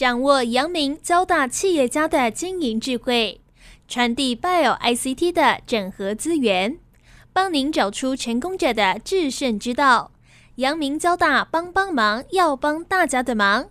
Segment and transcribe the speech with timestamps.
[0.00, 3.38] 掌握阳明交大企业家的经营智慧，
[3.86, 6.78] 传递 Bio ICT 的整合资源，
[7.34, 10.12] 帮您找出成功者的制胜之道。
[10.54, 13.68] 阳明交大帮帮忙，要帮大家的忙。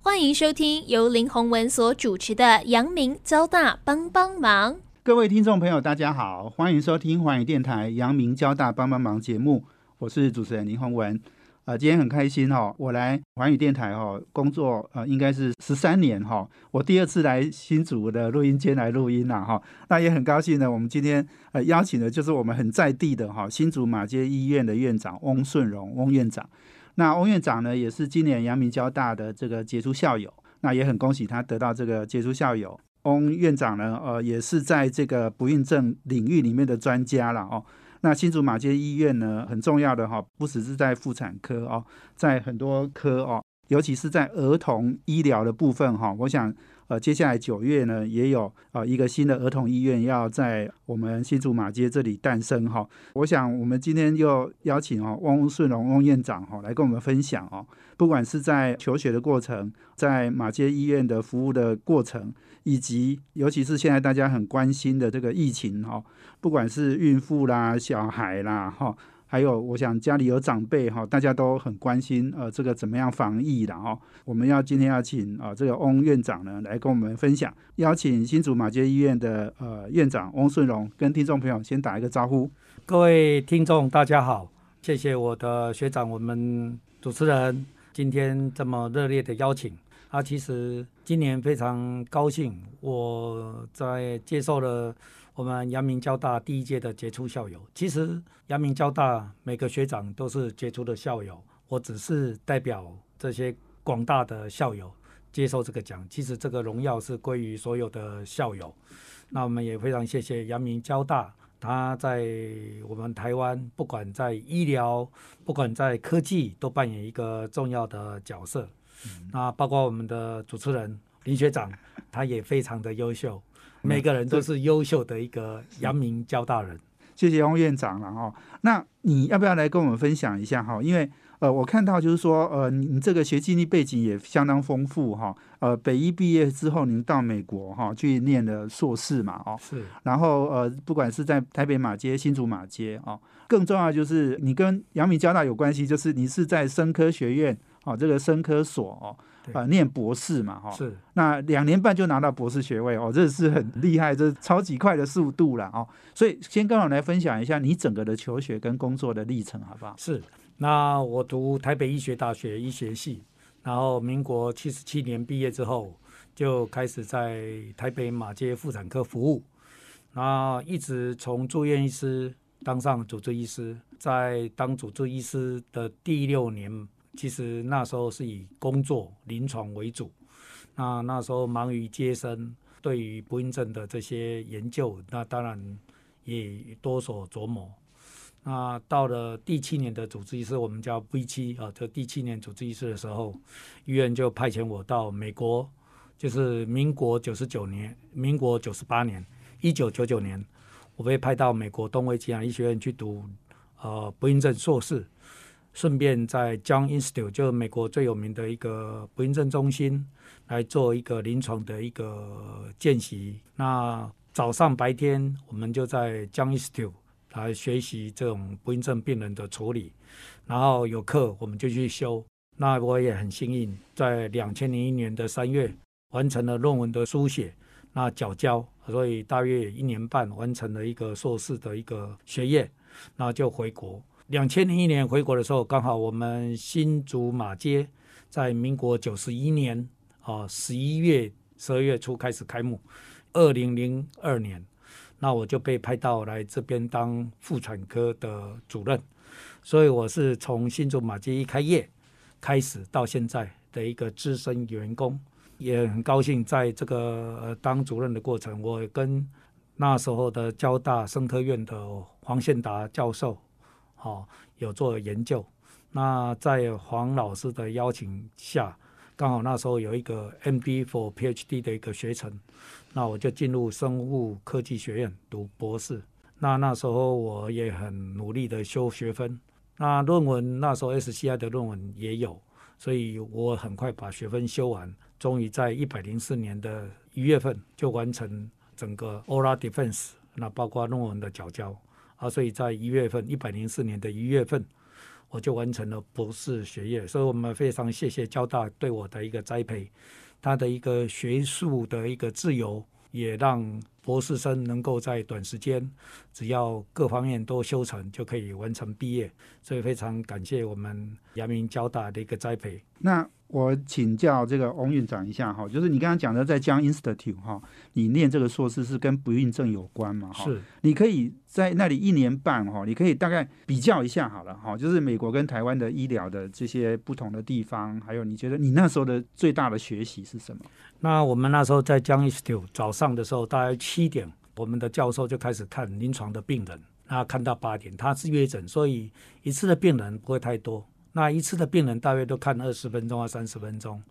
[0.00, 4.72] 欢迎收听由林宏文所主持的《阳明交大帮帮忙》。
[5.02, 9.64] 各位听众朋友，大家好，欢迎收听环宇电台《阳明交大帮帮忙》节目，
[9.98, 11.20] 我是主持人林宏文。
[11.66, 20.70] 啊，今天很开心哈，我来环宇电台哈工作，呃，应该是十三年哈，我第二次来新竹的录音间来录音了哈，那也很高兴呢。
[20.70, 26.48] 我们今天呃邀请的就是我们很在地的哈新竹马街医院的院长翁顺荣翁院长。
[26.94, 32.78] 那翁院长呢，也是今年阳明交大的这个杰出校友，那也很恭喜他得到这个杰出校友。
[33.02, 37.64] 翁院长呢，呃，也是在这个不孕症领域里面的专家了哦。
[38.06, 46.54] 那新竹马街医院呢，很重要的哈，不只是在妇产科哦，在很多科哦，尤其是在儿童医疗的部分哈，我想
[46.86, 52.88] 呃，接下来九月呢，也有呃一个新的儿童医院要在我们新竹马街这里诞生哈。
[53.14, 57.66] 我想我们今天又邀请哦汪顺荣汪院长哈来跟我们分享哦，
[57.96, 62.32] 不管是在求学的过程，在马街医院的服务的过程。
[62.68, 66.02] 以及，尤其是现在大家很关心的这个疫情哈，
[66.40, 68.92] 不管是孕妇啦、小孩啦哈，
[69.28, 73.96] 还有我想家里有长辈哈，大家都很关心呃这个怎么样防疫的哈。
[74.24, 82.50] 我们要今天要请啊这个翁院长呢来跟我们分享，邀请新竹马街医院的呃院长翁顺荣跟听众朋友先打一个招呼。
[82.84, 84.50] 各位听众大家好，
[84.82, 87.64] 谢谢我的学长我们主持人
[87.96, 89.74] 今天这么热烈的邀请。
[90.10, 94.94] 啊，其实今年非常高兴，我在接受了
[95.34, 97.58] 我们阳明交大第一届的杰出校友。
[97.74, 102.86] 其实阳明交大每个学长都是杰出的校友，我只是代表
[103.18, 104.92] 这些广大的校友
[105.32, 106.06] 接受这个奖。
[106.10, 108.70] 其实这个荣耀是归于所有的校友。
[109.30, 111.34] 那我们也非常谢谢阳明交大，
[111.66, 112.24] 他在
[112.86, 115.06] 我们台湾不管在医疗，
[115.44, 118.68] 不管在科技，都扮演一个重要的角色。
[119.32, 121.68] 那包括我们的主持人林学长，
[122.12, 123.42] 他也非常的优秀，
[123.82, 126.78] 每个人都是优秀的一个阳明交大人。
[127.16, 128.32] 谢谢汪院长了哈。
[128.60, 130.80] 那你要不要来跟我们分享一下哈？
[130.80, 135.34] 因为呃，我看到就是说呃，你这个学经历背景也相当丰富哈。
[135.58, 139.42] 呃，北医毕业之后，您到美国哈去念的硕士嘛？
[139.46, 139.82] 哦，是。
[140.02, 147.56] 然后呃，不管是在台北马街、新竹马街哦，更重要就是你跟阳明交大有关系，就是你是在生科学院。
[147.84, 149.14] 哦，这个生科所哦，
[149.52, 155.86] 啊，念博士嘛，哈，是，那两年半就拿到博士学位哦，这是很厉害，这超级快的速度了哦。
[156.12, 159.94] 所以先跟我来分享一下你整个的求学跟工作的历程，好不好？
[159.96, 160.20] 是，
[160.56, 163.22] 那我读台北医学大学医学系，
[163.62, 165.94] 然后民国七十七年毕业之后，
[166.34, 169.42] 就开始在台北马街妇产科服务，
[170.12, 172.34] 那一直从住院医师
[172.64, 176.88] 当上主治医师，在当主治医师的第六年。
[177.18, 180.12] 其实那时候是以工作临床为主，
[180.74, 185.78] 那那时候忙于接生，对于不孕症的这些研究，那当然
[186.24, 187.72] 也多所琢磨。
[188.48, 193.34] 那到了第七年的主治医师，我们叫 V 七啊，这第七年主治医师的时候，
[193.86, 195.68] 医院就派遣我到美国，
[196.16, 199.26] 就是民国九十九年，民国九十八年，
[199.60, 200.44] 一九九九年，
[200.94, 203.24] 我被派到美国东威吉亚医学院去读
[203.82, 205.04] 呃不孕症硕士。
[205.72, 210.06] 顺便在 John Institute，就是美国最有名的一个不孕症中心，
[210.46, 213.40] 来做一个临床的一个见习。
[213.56, 216.92] 那早上白天我们就在 John Institute
[217.36, 219.92] 来学习这种不孕症病人的处理，
[220.46, 222.24] 然后有课我们就去修。
[222.56, 225.70] 那我也很幸运，在两千零一年的三月
[226.12, 227.54] 完成了论文的书写，
[227.92, 232.70] 那缴交，所以大约一年半完成了一个硕士的一个学业，
[233.16, 234.02] 那就回国。
[234.28, 237.86] 两千零一年回国的时候，刚好我们新竹马街
[238.30, 239.86] 在民国九十一年
[240.22, 242.80] 啊十一月十二月初开始开幕。
[243.34, 244.64] 二零零二年，
[245.18, 249.00] 那我就被派到来这边当妇产科的主任，
[249.62, 251.88] 所以我是从新竹马街一开业
[252.40, 255.18] 开始到现在的一个资深员工，
[255.58, 259.26] 也很高兴在这个当主任的过程，我跟
[259.76, 261.86] 那时候的交大生科院的
[262.20, 263.38] 黄宪达教授。
[264.02, 264.24] 哦，
[264.58, 265.44] 有做研究。
[265.90, 268.76] 那在黄老师的邀请下，
[269.16, 270.58] 刚好那时候有一个 M.
[270.60, 270.84] B.
[270.84, 272.38] for PhD 的一个学程，
[272.96, 276.02] 那我就进入生物科技学院读博士。
[276.38, 279.38] 那那时候我也很努力的修学分。
[279.76, 282.40] 那论文那时候 SCI 的论文也有，
[282.78, 291.78] 所以我很快把学分修完，终于在一百零四年的一月份就完成整个 Oral Defense，那包括论文的缴交
[292.16, 294.64] 啊，所以在一月份一百零四年的一月份，
[295.28, 297.06] 我就完成了博士学业。
[297.06, 299.86] 所以我们非常谢谢交大对我的一个栽培，
[300.46, 303.82] 他的一个学术的一个自由，也让。
[304.06, 305.90] 博士生能够在短时间，
[306.32, 309.28] 只要各方面都修成，就可以完成毕业，
[309.60, 312.80] 所以非常感谢我们阳明交大的一个栽培。
[312.98, 317.62] 那我请教这个翁院长一下哈，就是你刚刚讲的在江 Institute 哈，
[317.92, 320.32] 你念这个硕士是跟不孕症有关嘛？
[320.32, 320.60] 哈，是。
[320.82, 330.64] 你可以在那里一年半哈，你可以大概比较一下好了哈，就是美国跟台湾的医疗的这些不同的地方，还有你觉得你那时候的最大的学习是什么？
[331.00, 339.10] 那我们那时候在江 Institute 早上的时候，大概七点，我们的教授就开始看临床的病人，那看到八点，他是约诊，所以
[339.42, 340.84] 一次的病人不会太多。
[341.16, 344.02] 那一次的病人大约都看二十分钟啊三十分钟，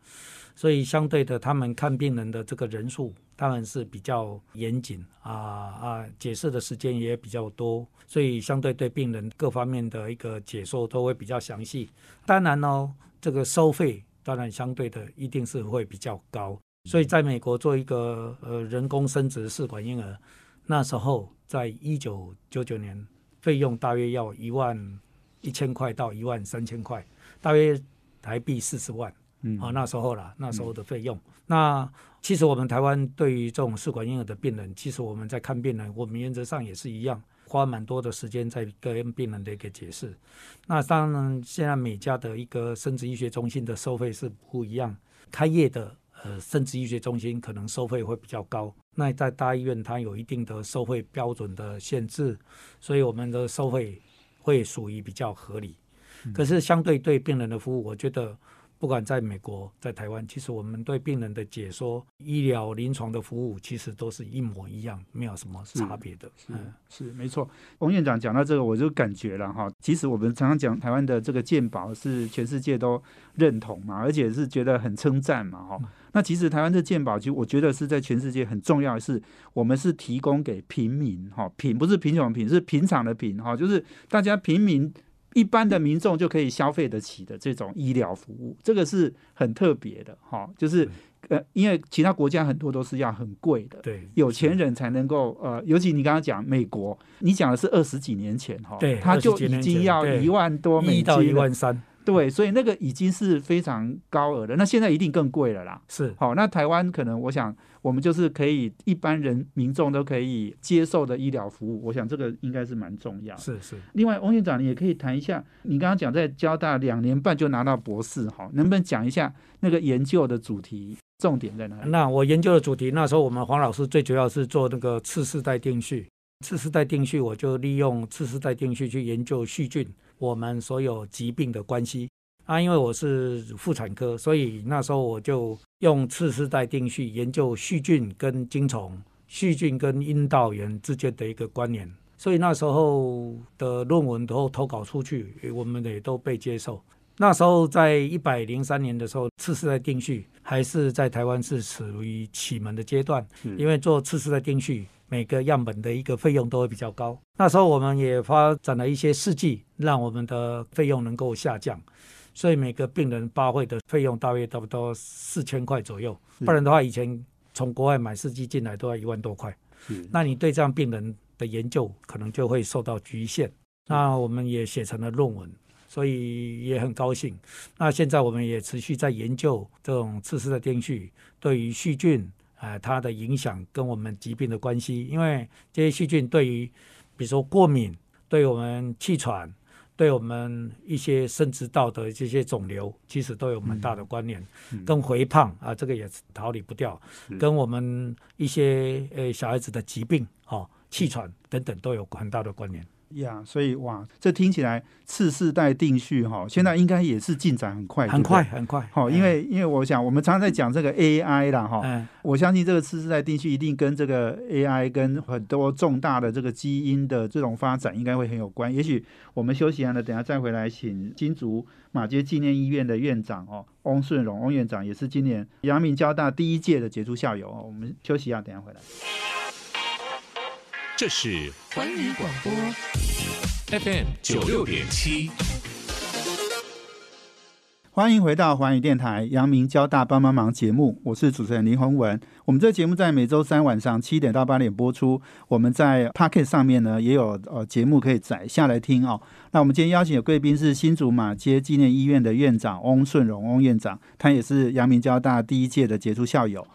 [0.56, 11.92] 所以相对的，他们看病人的这个人数当然是比较严谨啊啊，解释的时间也比较多，所以相对对病人各方面的一个解说都会比较详细。
[12.25, 12.92] 当然呢，
[13.22, 20.18] 这个收费当然相对的一定是会比较高，所以在美国做一个呃人工生殖试管婴儿，
[20.66, 23.06] 那时候在一九九九年，
[23.42, 25.00] 费用大约要一万。
[25.45, 27.06] 一千块到一万三千块，
[27.39, 27.80] 大约
[28.21, 29.13] 台币四十万。
[29.42, 31.19] 嗯，啊，那时候啦，那时候的费用。
[31.45, 31.88] 那
[32.19, 40.18] 其实我们台湾对于这种试管婴儿的病人，其实我们在看病人，我们原则上也是一样，花蛮多的时间在跟病人的一个解释。
[40.65, 44.95] 那当然，现在每家的一个生殖医学中心的收费是不一样，
[45.30, 48.74] 开业的呃生殖医学中心可能收费会比较高。
[48.95, 52.36] 那在大医院，它有一定的收费标准的限制，
[52.80, 54.01] 所以我们的收费。
[54.45, 55.75] 会属于比较合理，
[56.31, 58.38] 可是相对对病人的服务，我觉得
[58.77, 66.30] 不管在美国、在台湾，其实我们对病人的解说、医疗临床的服务，其实都是一模一样，没有什么差别的。
[66.50, 67.50] 嗯，是没错。
[67.80, 69.72] 翁院长讲到这个，我就感觉了哈。
[69.80, 73.01] 其实我们常常讲台湾的这个健保是全世界都
[73.36, 75.80] 认同嘛，而且是觉得很称赞嘛，哈。
[76.12, 79.21] 那其实台湾的健保，其实我觉得是在全世界很重要的是，
[79.54, 84.94] 我们是提供给平民，哈，贫不是贫穷贫，是平常的贫，哈，就是大家平民
[85.36, 90.90] 一般的民众就可以消费得起的这种医疗服务，这个是很特别的，哈，就是
[91.28, 101.81] 呃，因为其他国家很多都是要很贵的，对，有钱人才能够，呃，尤其你刚刚讲美国，你讲的是二十几年前，哈，对，他就已经要一万多美金，到一万三。
[102.06, 105.81] 对，所以那个已经是非常高额的，那现在一定更贵了啦。
[105.90, 113.36] 是，好，那台湾可能，我想我们就是可以一般人民众都可以接受的医疗服务，我想这个应该是蛮重要。
[113.38, 113.75] 是是。
[113.94, 121.90] 另外，翁院长，你也可以谈一下，你刚刚讲在交大两年半就拿到博士，哈，能不能讲一下那个研究的主题重点在哪里？
[121.90, 126.07] 那我研究的主题，那时候我们黄老师最主要是做那个次世代定序，
[126.46, 129.88] 次世代定序，我就利用次世代定序去研究细菌。
[130.18, 132.10] 我们所有疾病的关系
[132.46, 146.82] 啊，因为我是妇产科，所以那时候我就用次世代定序研究细菌跟精虫、细菌跟阴道炎之间的一个关联，所以那时候的论文都投稿出去，我们也都被接受。
[147.18, 153.26] 那时候在一百零三年的时候，次世代定序还是在台湾是处于启蒙的阶段，
[153.57, 154.86] 因为做次世代定序。
[155.07, 157.19] 每个样本的一个费用都会比较高。
[157.38, 161.81] 那时候我们也发展了一些试剂，让我们的费用能够下降。
[162.33, 166.18] 所以每个病人八会的费用大约差不多四千块左右。
[166.40, 169.56] 不然的话，以前从国外买试剂进来都要一万多块。
[170.12, 173.52] 那你对这样病人的研究可能就会受到局限。
[173.88, 175.50] 那我们也写成了论文，
[175.88, 177.38] 所以也很高兴。
[177.78, 182.30] 那现在我们也持续在研究这种次世的电序对于细菌。
[182.66, 186.66] 呃，它的影响跟我们疾病的关系，因为这些细菌对于，
[187.16, 187.95] 比如说过敏，
[188.28, 189.54] 对我们气喘，
[189.95, 194.44] 对我们一些生殖道的这些肿瘤，其实都有蛮大的关联。
[194.84, 197.00] 跟肥胖啊，这个也是逃离不掉，
[197.38, 202.84] 跟我们一些呃小孩子的疾病，哦，气喘等等都有很大的关联。
[203.14, 208.90] 呀，所以哇，这听起来次世代定序哈，现在应该也是进展很快，很快很快。
[208.92, 218.74] 好，因为因为我想，我们常常在讲这个 AI 啦哈，我相信这个次世代定序一定跟这个 AI 跟很多重大的这个基因的这种发展应该会很有关。
[218.74, 227.64] 也许我们休息完了，等下再回来，请金竹马街纪念医院的院长哦，翁顺荣翁院长，也是今年阳明交大第一届的杰出校友哦。
[227.66, 228.80] 我们休息一下，等下回来。
[230.97, 232.54] 这是环宇广播
[233.78, 235.30] FM 九六点七。
[237.92, 242.18] 欢迎回到环宇电台阳明交大帮帮忙节目，我是主持人林宏文。
[242.45, 245.21] 我们这个节目在每周三晚上七点到八点播出。
[245.49, 249.21] 我们在 Pocket 上面呢也有呃节目可以载下来听哦。
[249.52, 256.66] 那我们今天邀请的贵宾是新竹马街纪念医院的院长翁顺荣翁院长，他也是阳明交大第一届的杰出校友。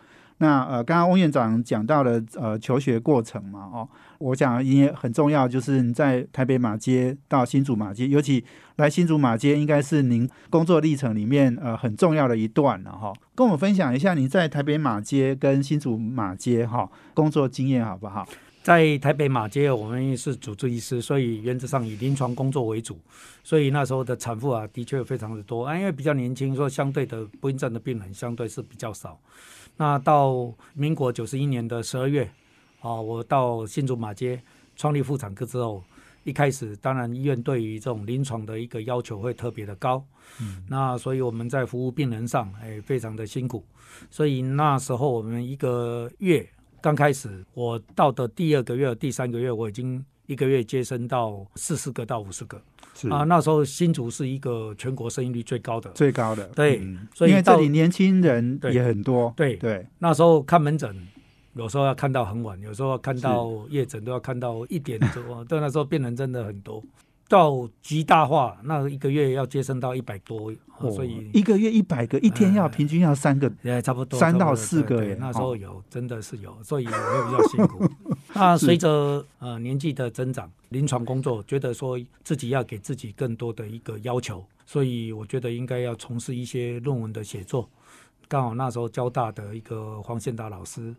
[0.42, 8.42] 那呃，刚刚翁院长讲到了呃求学过程嘛，哦，我想也很重要，就是你在台北马街到新竹马街，尤其
[8.76, 13.12] 来新竹马街，应该是您工作历程里面呃很重要的一段了哈。
[13.34, 18.26] 跟我们分享一下你在台北马街跟新竹马街哈工作经验好不好？
[18.62, 22.98] 在台北马街，我们也是主治医师，所以原则上以临床工作为主，
[23.44, 29.18] 所以那时候的产妇啊，的确非常的多啊，因为比较年轻，说相对的不孕症的病人相对是比较少。
[29.80, 32.30] 那到民国九十一年的十二月，
[32.80, 34.38] 啊，我到新竹马街
[34.76, 35.82] 创立妇产科之后，
[36.22, 40.04] 一开始当然医院对于这种临床的一个要求会特别的高，
[40.38, 43.64] 嗯，那所以我们在服务病人上，哎，非常的辛苦，
[44.10, 46.46] 所以那时候我们一个月
[46.82, 52.62] 刚开始，我到的第二个月、第三个月，我已经一个月接生到四十个到五十个。
[53.08, 59.56] 啊，那时候新竹是一个全国生育率最高的，最高的，对，所以因为这里年轻人也很多，对。
[59.56, 59.86] 对。
[59.98, 60.94] 那时候看门诊，
[61.54, 66.82] 有时候要看到很晚，有时候要看到夜诊都要看到一点多， 对，那时候病人真的很多。
[67.28, 70.52] 到极大化，那一个月要接生到一百多，
[70.90, 75.16] 所以一个月一百个，一天要平均要三个，也差不多三到四个耶。
[75.20, 76.96] 那时候有，真的是有，所以也比
[77.30, 77.88] 较辛苦。
[78.34, 87.68] 那随着呃年纪的增长，临床工作觉得说自己要给自己更多的一个要求，所以我觉得应该要从事一些论文的写作。
[88.28, 90.94] 刚好那时候交大的一个黄宪达老师。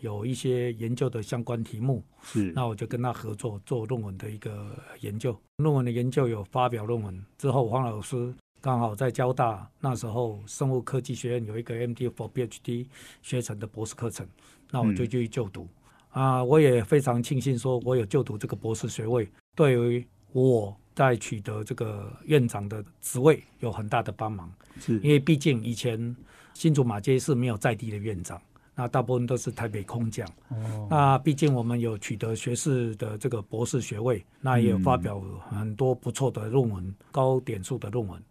[0.00, 5.38] 有一些研究的相关题目，是那我就跟他合作做论文的一个研究。
[5.58, 8.32] 论文的研究有发表论文之后，黄老师
[8.62, 12.86] 刚好在交大那时候生物科技学院有一个 MD for PhD
[13.20, 14.26] 学程的博士课程，
[14.70, 15.68] 那我就去就读。
[16.10, 24.52] 啊，我也非常庆幸说我有就读这个博士学位，对于我在取得这个院长的职位有很大的帮忙。
[24.78, 26.14] 是因为毕竟以前
[26.54, 28.40] 新竹马街是没有在地的院长。
[28.72, 30.26] 那大部分都是台北空降。
[30.48, 38.22] 哦，那毕竟我们有取得学士的这个博士学位，那也有发表很多不错的论文，高点数的论文，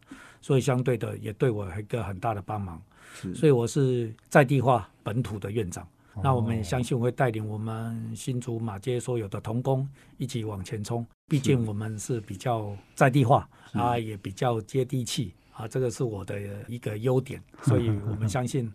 [0.42, 2.82] 所以相对的也对我一个很大的帮忙。
[3.14, 5.88] 是，所以我是在地化本土的院长。
[6.24, 9.88] 那我们也相信会带领我们新竹马街所有的童工
[10.18, 11.06] 一起往前冲。
[11.28, 17.42] 毕竟我们是比较在地化啊，也比较接地气啊，这个是我的一个优点。
[17.64, 18.72] 所以我们相信。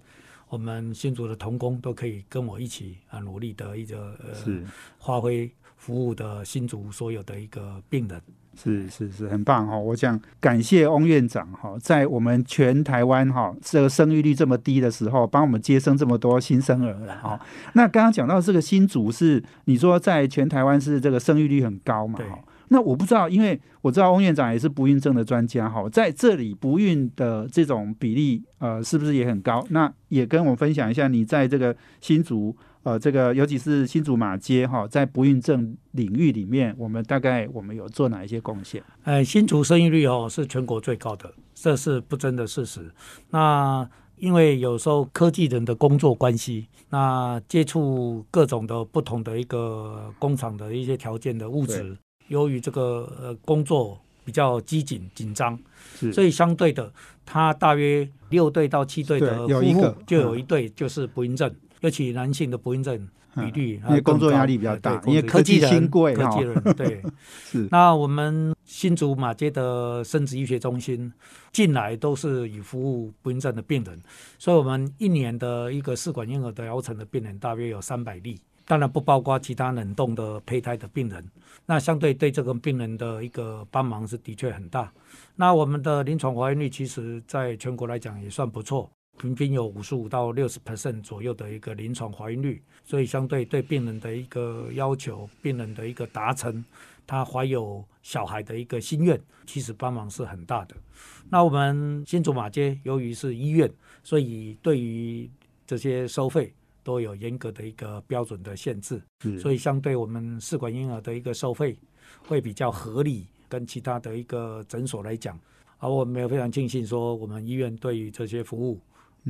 [0.51, 4.63] 我们新竹的童工都可以跟我一起啊努力的一个呃
[5.01, 8.23] 发挥服务的新竹所有的一个病人
[8.57, 9.77] 是是是很棒哈！
[9.77, 17.39] 我想感谢翁院长哈，在我们全台湾哈这个生育率这么低的时候，帮我们接生这么多新生儿了哈。
[17.75, 22.19] 那刚刚讲到这个新竹是你说在全台湾是这个生育率很高嘛？
[22.19, 22.39] 哈。
[22.69, 29.65] 那我不知道，因为我知道翁院长也是不孕症的专家哈，在这里不孕的这种比例，呃，是不是也很高？
[29.69, 38.83] 那也跟我分享一下，你在这个新竹，呃，这个尤其是新竹马街哈，在不孕症领域里面，我们大概我们有做哪一些贡献？
[39.05, 42.93] 呃，新竹生育率哦是全国最高的，这是不争的事实。
[43.31, 51.97] 那因为有时候科技人的工作关系，那接触各种的不同的一个工厂的一些条件的物质。
[52.29, 55.59] 由于这个呃工作比较机警紧张，
[56.13, 56.93] 所以相对的，
[57.27, 67.03] 他大约六对到七对的夫妇就有一对就是不孕症，尤其男性的不孕症比率，因为工作压力比较大，因为科技新贵科技人对
[67.45, 67.69] 是。
[67.71, 71.13] 那我们新竹马街的生殖医学中心
[71.53, 74.01] 进来都是以服务不孕症的病人，
[74.39, 78.41] 所以我们一年的一个试管婴儿的疗程的病人大约有三百例。
[78.67, 81.23] 当然不包括其他冷冻的胚胎的病人，
[81.67, 84.91] 那相对对这个病人的一个帮忙是的确很大。
[85.37, 96.65] 那我们的临床怀孕率其实在全国来讲也算不错，平均有五十五到六十 percent 左右的一个临床怀孕率，所以相对对病人的一个要求，病人的一个达成
[97.07, 100.75] 他怀有小孩的一个心愿，其实帮忙是很大的。
[101.29, 103.71] 那我们新竹马街由于是医院，
[104.03, 105.31] 所以对于
[105.67, 106.53] 这些收费。
[106.85, 109.01] 都有严格的一个标准的限制，
[109.41, 111.75] 所以相对我们试管婴儿的一个收费
[112.29, 115.41] 会比较合理，跟其他的一个诊所来讲，
[115.79, 118.79] 而我们也非常庆幸说，我们医院对于这些服务，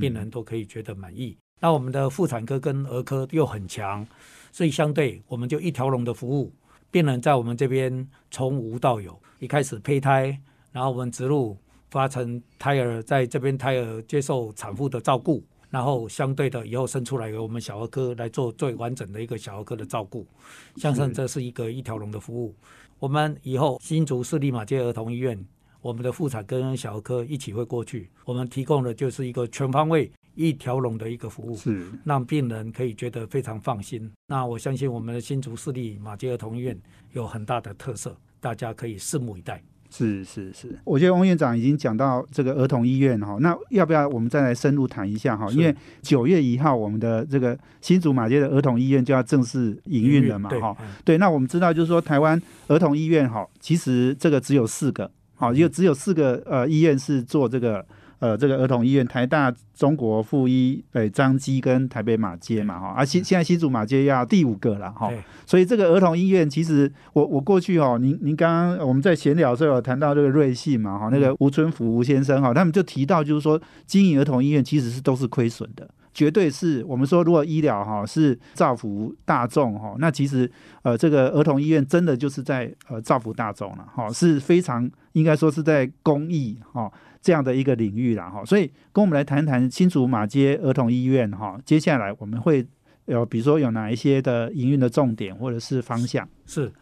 [0.00, 1.36] 病人都可以觉得满意。
[1.60, 4.06] 那我们的妇产科跟儿科又很强，
[4.52, 6.52] 所以相对我们就一条龙的服务，
[6.90, 10.38] 病人在我们这边从无到有，一开始胚胎，
[10.72, 11.56] 然后我们植入。
[11.90, 20.26] 发成胎儿在这边胎儿接受产妇的照顾，然后相对的以后生出来由我们小儿科来做最完整的一个小儿科的照顾，
[20.74, 22.52] 相信这是一个一条龙的服务。
[22.98, 25.38] 我们以后新竹市立马街儿童医院，
[25.84, 34.10] 我们的妇产跟小儿科一起会过去，我们提供的就是一个全方位一条龙的一个服务，是让病人可以觉得非常放心。
[34.28, 36.74] 那我相信我们的新竹市立马街儿童医院
[37.12, 39.62] 有很大的特色，大家可以拭目以待。
[39.90, 45.50] 是是是，我觉得翁院长已经讲到这个儿童医院哈，那要不要我们再来深入谈一下哈？
[45.50, 50.74] 因为九月一号我们的这个新竹马街的儿童医院就要正式营运了嘛哈。
[50.80, 57.84] 嗯对，那我们知道就是说台湾儿童医院哈，其实这个只有四个，好，就只有四个呃医院是做这个
[58.18, 65.08] 呃这个儿童医院，台大、中国附医、呃彰基跟台北马街嘛哈，啊新现在新竹马街要第五个了哈。
[65.08, 75.88] 对所以这个儿童医院，其实我我过去哦，您您刚刚我们在闲聊的时候有谈到这个瑞信嘛哈，那个吴春福吴先生哈，他们就提到就是说，经营儿童医院其实是都是亏损的。
[76.14, 80.50] 绝对是我们说，如果医疗哈是造福大众哈，那其实
[80.82, 86.90] 呃这个儿童医院真的就是在呃造福大众了哈，是非常应该说是在公益哈
[87.20, 92.64] 这样的一个领域了哈，所以跟我们来谈谈新竹马街儿童医院哈，接下来我们会
[93.06, 96.26] 有比如说有哪一些的营运的重点或者是方向？
[96.46, 96.72] 是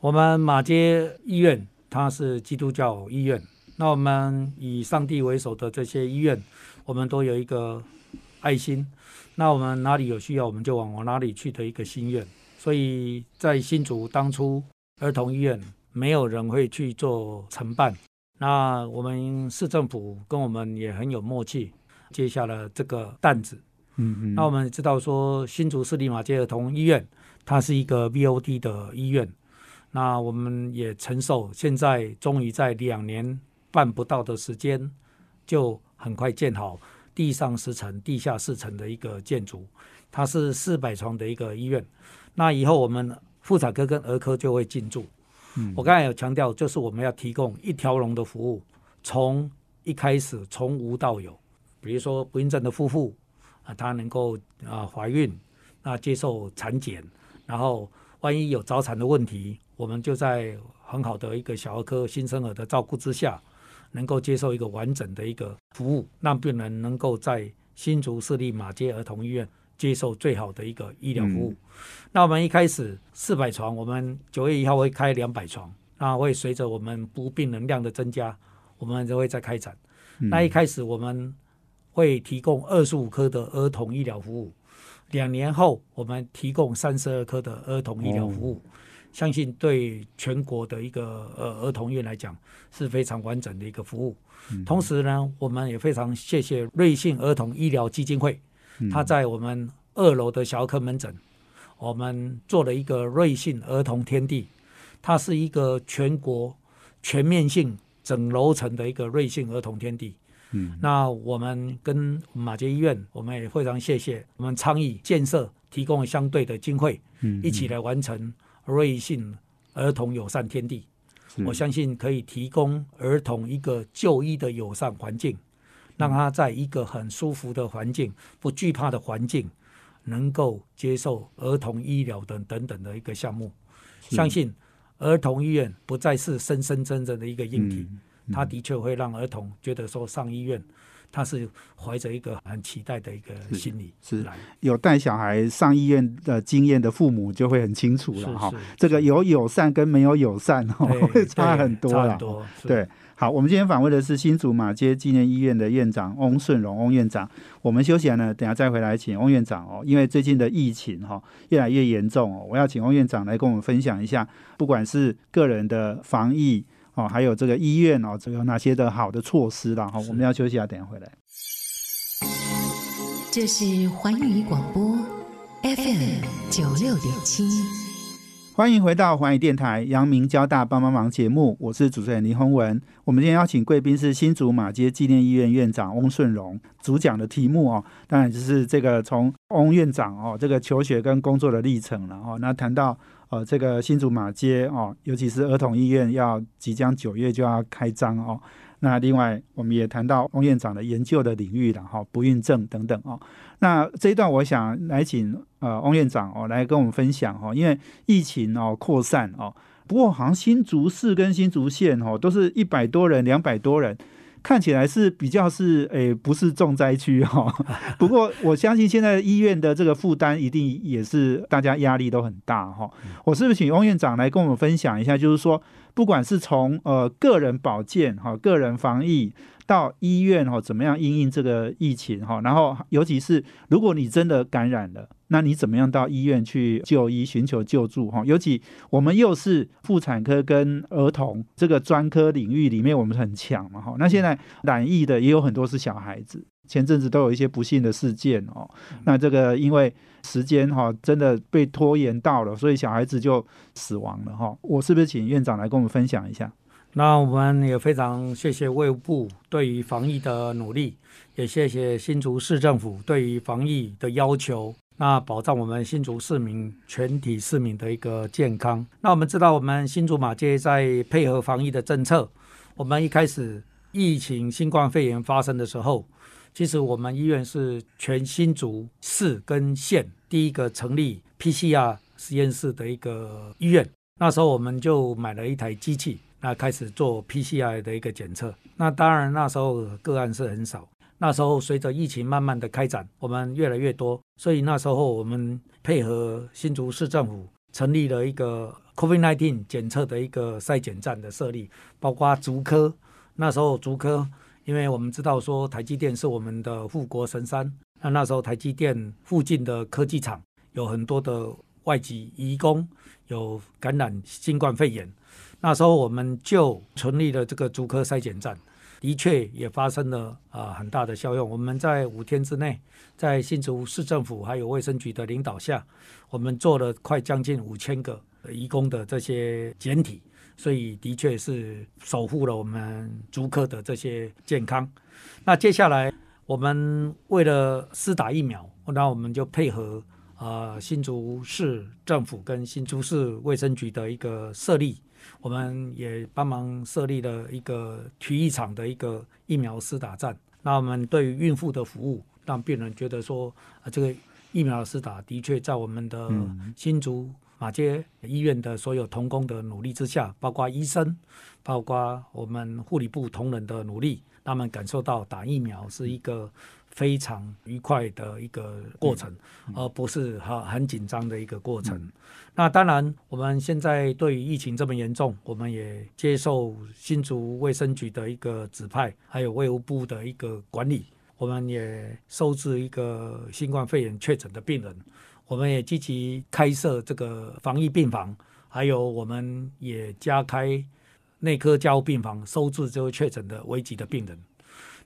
[0.00, 3.40] 我们马街医院，它是基督教医院。
[3.76, 6.42] 那我们以上帝为首的这些医院，
[6.84, 7.82] 我们都有一个
[8.40, 8.86] 爱心。
[9.34, 12.26] 那我们哪里有需要，我们就往往哪里去的一个心愿。
[12.58, 14.62] 所以在新竹当初
[15.00, 15.58] 儿童医院，
[15.92, 17.96] 没有人会去做承办。
[18.38, 21.72] 那我们市政府跟我们也很有默契，
[22.10, 23.58] 接下了这个担子。
[23.96, 27.06] 嗯嗯，那我们知道说，新竹市立马街儿童医院，
[27.44, 29.30] 它是一个 VOD 的医院。
[29.90, 33.38] 那我们也承受，现在终于在两年
[33.70, 34.90] 半不到的时间，
[35.46, 36.78] 就很快建好
[37.14, 39.66] 地上十层、地下四层的一个建筑。
[40.10, 41.84] 它是四百床的一个医院。
[42.34, 45.04] 那以后我们妇产科跟儿科就会进驻。
[45.56, 48.62] 嗯我刚才有强调，就是我们要提供一条龙的服务，
[49.02, 49.50] 从
[49.82, 51.36] 一开始从无到有。
[51.80, 53.14] 比如说不孕症的夫妇
[53.64, 55.36] 啊，她能够啊怀孕，
[55.82, 57.02] 那接受产检，
[57.46, 63.42] 然后万一有早产的问题，我们就在很好的一个小儿科新生儿的照顾之下，
[63.92, 71.54] 能够接受一个完整的一个服务，让病人能够在新竹市立马街儿童医院接受最好的一个医疗服务。
[72.12, 78.36] 那我们一开始四百床，我们九月一号会开两百床，那会随着我们不病能量的增加，
[78.78, 79.76] 我们就会再开展。
[80.18, 81.34] 嗯那一开始我们
[81.92, 84.52] 会提供二十五科的儿童医疗服务，
[85.12, 88.62] 两年后我们提供三十二科的儿童医疗服务。
[89.12, 92.36] 相信对全国的一个呃儿童医院来讲
[92.70, 94.16] 是非常完整的一个服务。
[94.64, 98.40] 同时呢，我们也非常谢谢瑞信儿童医疗基金会，
[98.90, 101.14] 他在我们二楼的小儿科门诊，
[101.78, 104.46] 我们做了一个瑞信儿童天地，
[105.02, 106.56] 它是一个全国
[107.02, 110.14] 全面性整楼层的一个瑞信儿童天地。
[110.52, 118.32] 嗯，那我们跟马杰医院，我们也非常谢谢我们倡议建设提供相对的经费，嗯一起来完成
[118.64, 119.36] 瑞信
[119.74, 120.86] 儿童友善天地。
[121.44, 125.38] 我相信可以提供儿童一个就医的友善环境，
[125.96, 129.48] 让他在一个很舒服的环境、不惧怕的环境，
[130.02, 133.52] 能够接受儿童医疗等等等的一个项目。
[134.00, 134.52] 相信
[134.98, 138.00] 儿童医院不再是深深真正的一个硬体，嗯
[138.32, 140.62] 它的确会让儿童觉得说上医院，
[141.12, 144.34] 他是怀着一个很期待的一个心理是来。
[144.60, 148.52] 有带小孩上医院的经验的父母就会很清楚了哈。
[148.76, 152.04] 这个有友善跟没有友善哈， 对会差很多了。
[152.04, 152.46] 差很多。
[152.62, 157.28] 对，好，我们今天访问的是新竹马街纪念医院的院长翁顺荣翁院长。
[157.62, 166.64] 我们休息完呢，等下再回来请翁院长哦，因为最近的疫情哈、越来越严重哦，我要请翁院长来跟我们分享一下，不管是个人的防疫
[167.00, 171.10] 哦，还有这个医院哦，这个有哪些的好的措施啦哈、是我们要休息一下，等下回来。
[173.30, 174.98] 这是环宇广播
[175.62, 177.44] FM 九六点七。
[178.52, 182.78] 欢迎回到环宇电台阳明交大帮帮忙节目，我是主持人林宏文。
[183.04, 192.36] 我们今天邀请贵宾是新竹马街纪念医院院长翁顺荣，主讲的题目哦，当然就是这个从翁院长哦这个求学跟工作的历程了哦。
[192.38, 192.98] 那谈到
[193.30, 198.40] 呃这个新竹马街哦，尤其是儿童医院要即将九月就要开张哦。
[198.80, 203.20] 那另外我们也谈到翁院长的研究的领域了哈，不孕症等等哦。
[203.58, 209.54] 那这一段我想来请呃翁院长哦来跟我们分享哦，因为疫情哦扩散哦，
[209.86, 213.96] 不过好像新竹市跟新竹县哦都是一百多人、两百多人，
[214.42, 217.52] 看起来是比较是诶，不是重灾区哈。
[217.98, 222.90] 不过我相信现在医院的这个负担一定也是大家压力都很大哈。
[223.24, 225.62] 我是不是请翁院长来跟我们分享一下，就是说，
[225.94, 229.32] 不管是从呃个人保健哈、个人防疫
[229.66, 235.08] 到医院哈，怎么样应应这个疫情哈，然后尤其是如果你真的感染了。
[235.32, 238.10] 那你怎么样到医院去就医、寻求救助？
[238.10, 243.94] 哈，尤其我们又是妇产科跟儿童这个专科领域里面，我们很强嘛，哈。
[243.96, 248.70] 那现在染疫的也有很多是小孩子，前阵子都有一些不幸的事件哦。
[249.04, 254.56] 那这个因为时间哈真的被拖延到了，所以小孩子就死亡了哈。
[254.60, 256.52] 我是不是请院长来跟我们分享一下？
[256.92, 260.96] 那我们也非常谢谢卫部对于防疫的努力，
[261.34, 264.72] 也谢谢新竹市政府对于防疫的要求。
[264.96, 268.84] 那保障我们新竹市民全体市民的一个健康。
[269.00, 272.28] 那我们知道，我们新竹马街在配合防疫的政策。
[272.74, 276.04] 我们一开始疫情新冠肺炎发生的时候，
[276.52, 283.88] 其实我们医院是全新竹市跟县第一个成立 PCR 实验室的一个医院。
[284.18, 288.54] 那时候我们就买了一台机器，那开始做 PCR 的一个检测。
[288.76, 290.86] 那当然那时候个案是很少。
[291.18, 302.94] 那时候随着疫情慢慢的开展，我们越来越多，所以那时候我们配合新竹市政府成立了一个 COVID-19 检测的一个筛检站的设立，包括竹科。
[303.36, 304.26] 那时候竹科，
[304.70, 307.68] 因为我们知道说台积电是我们的护国神山，
[308.00, 310.40] 那那时候台积电附近的科技厂
[310.74, 311.52] 有很多的
[311.82, 312.88] 外籍移工
[313.26, 315.12] 有感染新冠肺炎，
[315.58, 318.56] 那时候我们就成立了这个竹科筛检站。
[319.00, 321.50] 的确也发生了啊很大的效用。
[321.50, 322.78] 我们在五天之内，
[323.16, 325.84] 在新竹市政府还有卫生局的领导下，
[326.28, 330.22] 我们做了快将近五千个移工的这些检体，
[330.60, 334.86] 所以的确是守护了我们竹科的这些健康。
[335.42, 336.12] 那接下来
[336.44, 340.04] 我们为了施打疫苗，那我们就配合
[340.36, 345.00] 啊新竹市政府跟新竹市卫生局的一个设立。
[345.40, 350.38] 我们也帮忙设立了一个体育场的一个疫苗施打站。
[350.60, 353.50] 那我们对于孕妇的服务，让病人觉得说，
[353.82, 354.14] 啊，这个
[354.52, 356.30] 疫苗的施打的确在我们的
[356.76, 361.16] 新竹马街医院的所有同工的努力之下，包括医生，
[361.62, 366.50] 包括我们护理部同仁的努力，他们感受到打疫苗是一个。
[366.92, 369.32] 非常愉快的一个过程，
[369.76, 372.10] 而不是很很紧张的一个过程。
[372.52, 381.06] 那当然，我们现在对于疫情这么严重，我们也接受新竹卫生局的一个指派，还有卫务部的一个管理。
[381.38, 384.94] 我们也收治一个新冠肺炎确诊的病人，
[385.50, 388.36] 我们也积极开设这个防疫病房，
[388.68, 390.80] 还有我们也加开
[391.40, 394.38] 内科加护病房，收治这位确诊的危急的病人。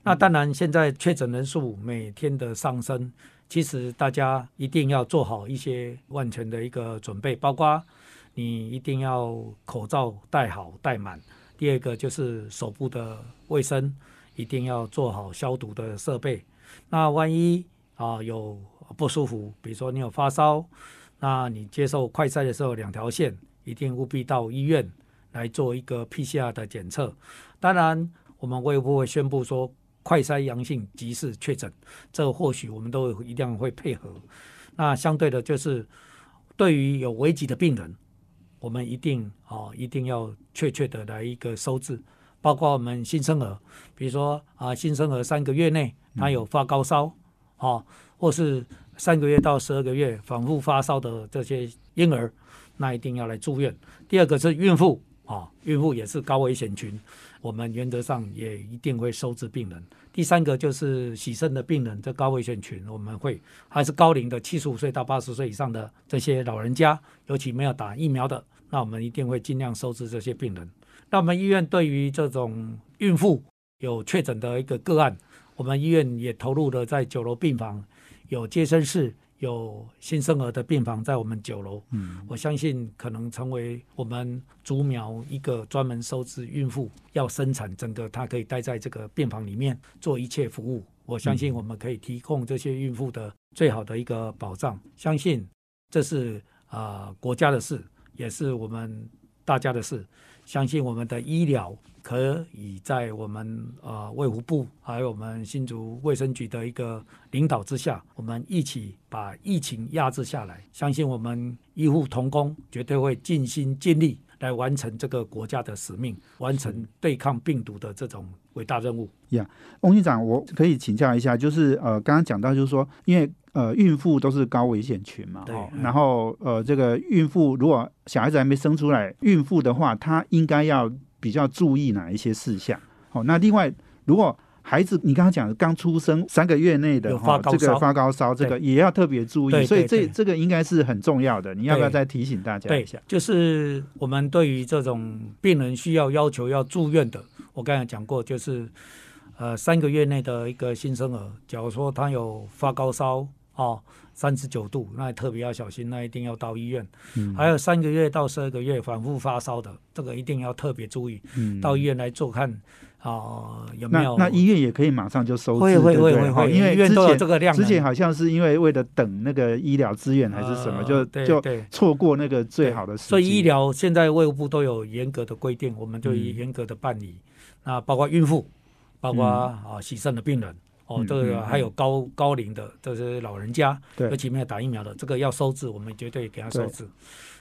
[0.03, 3.11] 那当然，现在确诊人数每天的上升，
[3.49, 7.81] 其实大家一定要做好一些万全的一个准备，包括
[8.35, 11.19] 你一定要口罩戴好戴满。
[11.57, 13.91] 第二个就是手部的卫生，
[14.35, 16.45] 一定要做好消毒的设备。
[16.87, 18.59] 那万一啊有
[18.95, 20.65] 不舒服，比如说你有发烧，
[21.19, 24.89] 那你接受快筛的时候，两条线一定务必到医院
[25.31, 27.15] 来做一个 PCR 的检测。
[27.59, 29.71] 当然，我们会不会宣布说？
[30.07, 31.73] 快筛阳性即是确诊，
[32.11, 34.21] 这或许我们都一定会配合。
[34.75, 35.83] 那相对的，就是
[36.55, 37.91] 对于有危急的病人，
[38.59, 41.99] 我们一定啊，一定要确切的来一个收治。
[42.39, 43.59] 包括我们新生儿，
[43.95, 47.11] 比如说啊，新生儿三个月内他有发高烧，
[47.57, 47.83] 啊，
[48.25, 48.65] 或是
[48.97, 52.33] 三个月到十二个月反复发烧的这些婴儿，
[52.75, 53.71] 那一定要来住院。
[54.09, 56.99] 第二个是孕妇，啊，孕妇也是高危险群。
[57.39, 59.83] 我们原则上也一定会收治病人。
[60.11, 70.67] 第三个就是洗肾的病人，这高危险群我们会还是高龄的七十五岁到八十岁以上的这些老人家，尤其没有打疫苗的，那我们一定会尽量收治这些病人。
[71.11, 73.43] 那我们医院对于这种孕妇
[73.81, 75.15] 有确诊的一个个案，
[75.55, 77.85] 我们医院也投入了在九楼病房
[78.29, 79.15] 有接生室。
[79.39, 90.85] 有新生儿的病房在我们九楼，嗯，我相信可能成为我们竹苗一个专门收治孕妇要生产，整个她可以待在这个病房里面做一切服务。
[91.05, 94.79] 我相信我们可以提供这些孕妇的最好的一个保障。
[94.95, 95.45] 相信
[95.91, 97.83] 这是啊国家的事，
[98.15, 99.07] 也是我们
[99.43, 100.03] 大家的事。
[100.45, 110.63] 相信我们的医疗可以在我们呃卫福部还有我们新竹卫生局的一个领导之下，我们一起把疫情压制下来。
[110.71, 119.09] 相信我们医护同工绝对会尽心尽力来完成这个国家的使命，完成对抗病毒的这种伟大任务。
[119.29, 119.43] 呀
[119.79, 125.43] 翁院长，我可以请教一下，就是呃，刚刚讲到就是说，因为呃，孕妇都是高危险群嘛，
[125.81, 130.91] 然后呃，这个孕妇如果小孩子还没生出来，孕妇的话，她应该要
[131.25, 132.79] 比较注意哪一些事项？
[133.09, 133.73] 好、那另外，
[134.05, 141.55] 如果孩子你刚刚讲的刚出生三个月内的发这个发高烧，这个也要特别注意，所以这这个应该是很重要的。
[141.55, 147.19] 你要不要再提醒大家对一下？，就是我们对于这种病人需要要求要住院的，
[147.53, 148.69] 我刚才讲过，就是
[149.37, 153.79] 呃三个月内的一个新生儿，假如说他有发高烧哦，
[154.13, 156.85] 三十九度，那特别要小心，那一定要到医院。
[157.15, 162.61] 嗯还有三个月到十二个月反复发烧的，这个一定要特别注意，嗯到医院来做看
[162.99, 167.55] 啊、有没有那那医院也可以马上就收治，会会会会会，对因为医院都有之前这个量。
[167.55, 173.09] 之前好像是因为为了等那个医疗资源还是什么，呃就就错过那个最好的时机。
[173.09, 177.15] 所以医疗现在卫务部都有严格的规定，我们就嗯严格的办理。
[177.63, 178.49] 那包括孕妇，
[178.99, 180.55] 包括、啊洗肾的病人，
[180.87, 186.87] 哦，嗯这个嗯还有高高龄的这些老人家，对尤其没有打疫苗的，这个要收治，我们绝对给他收治。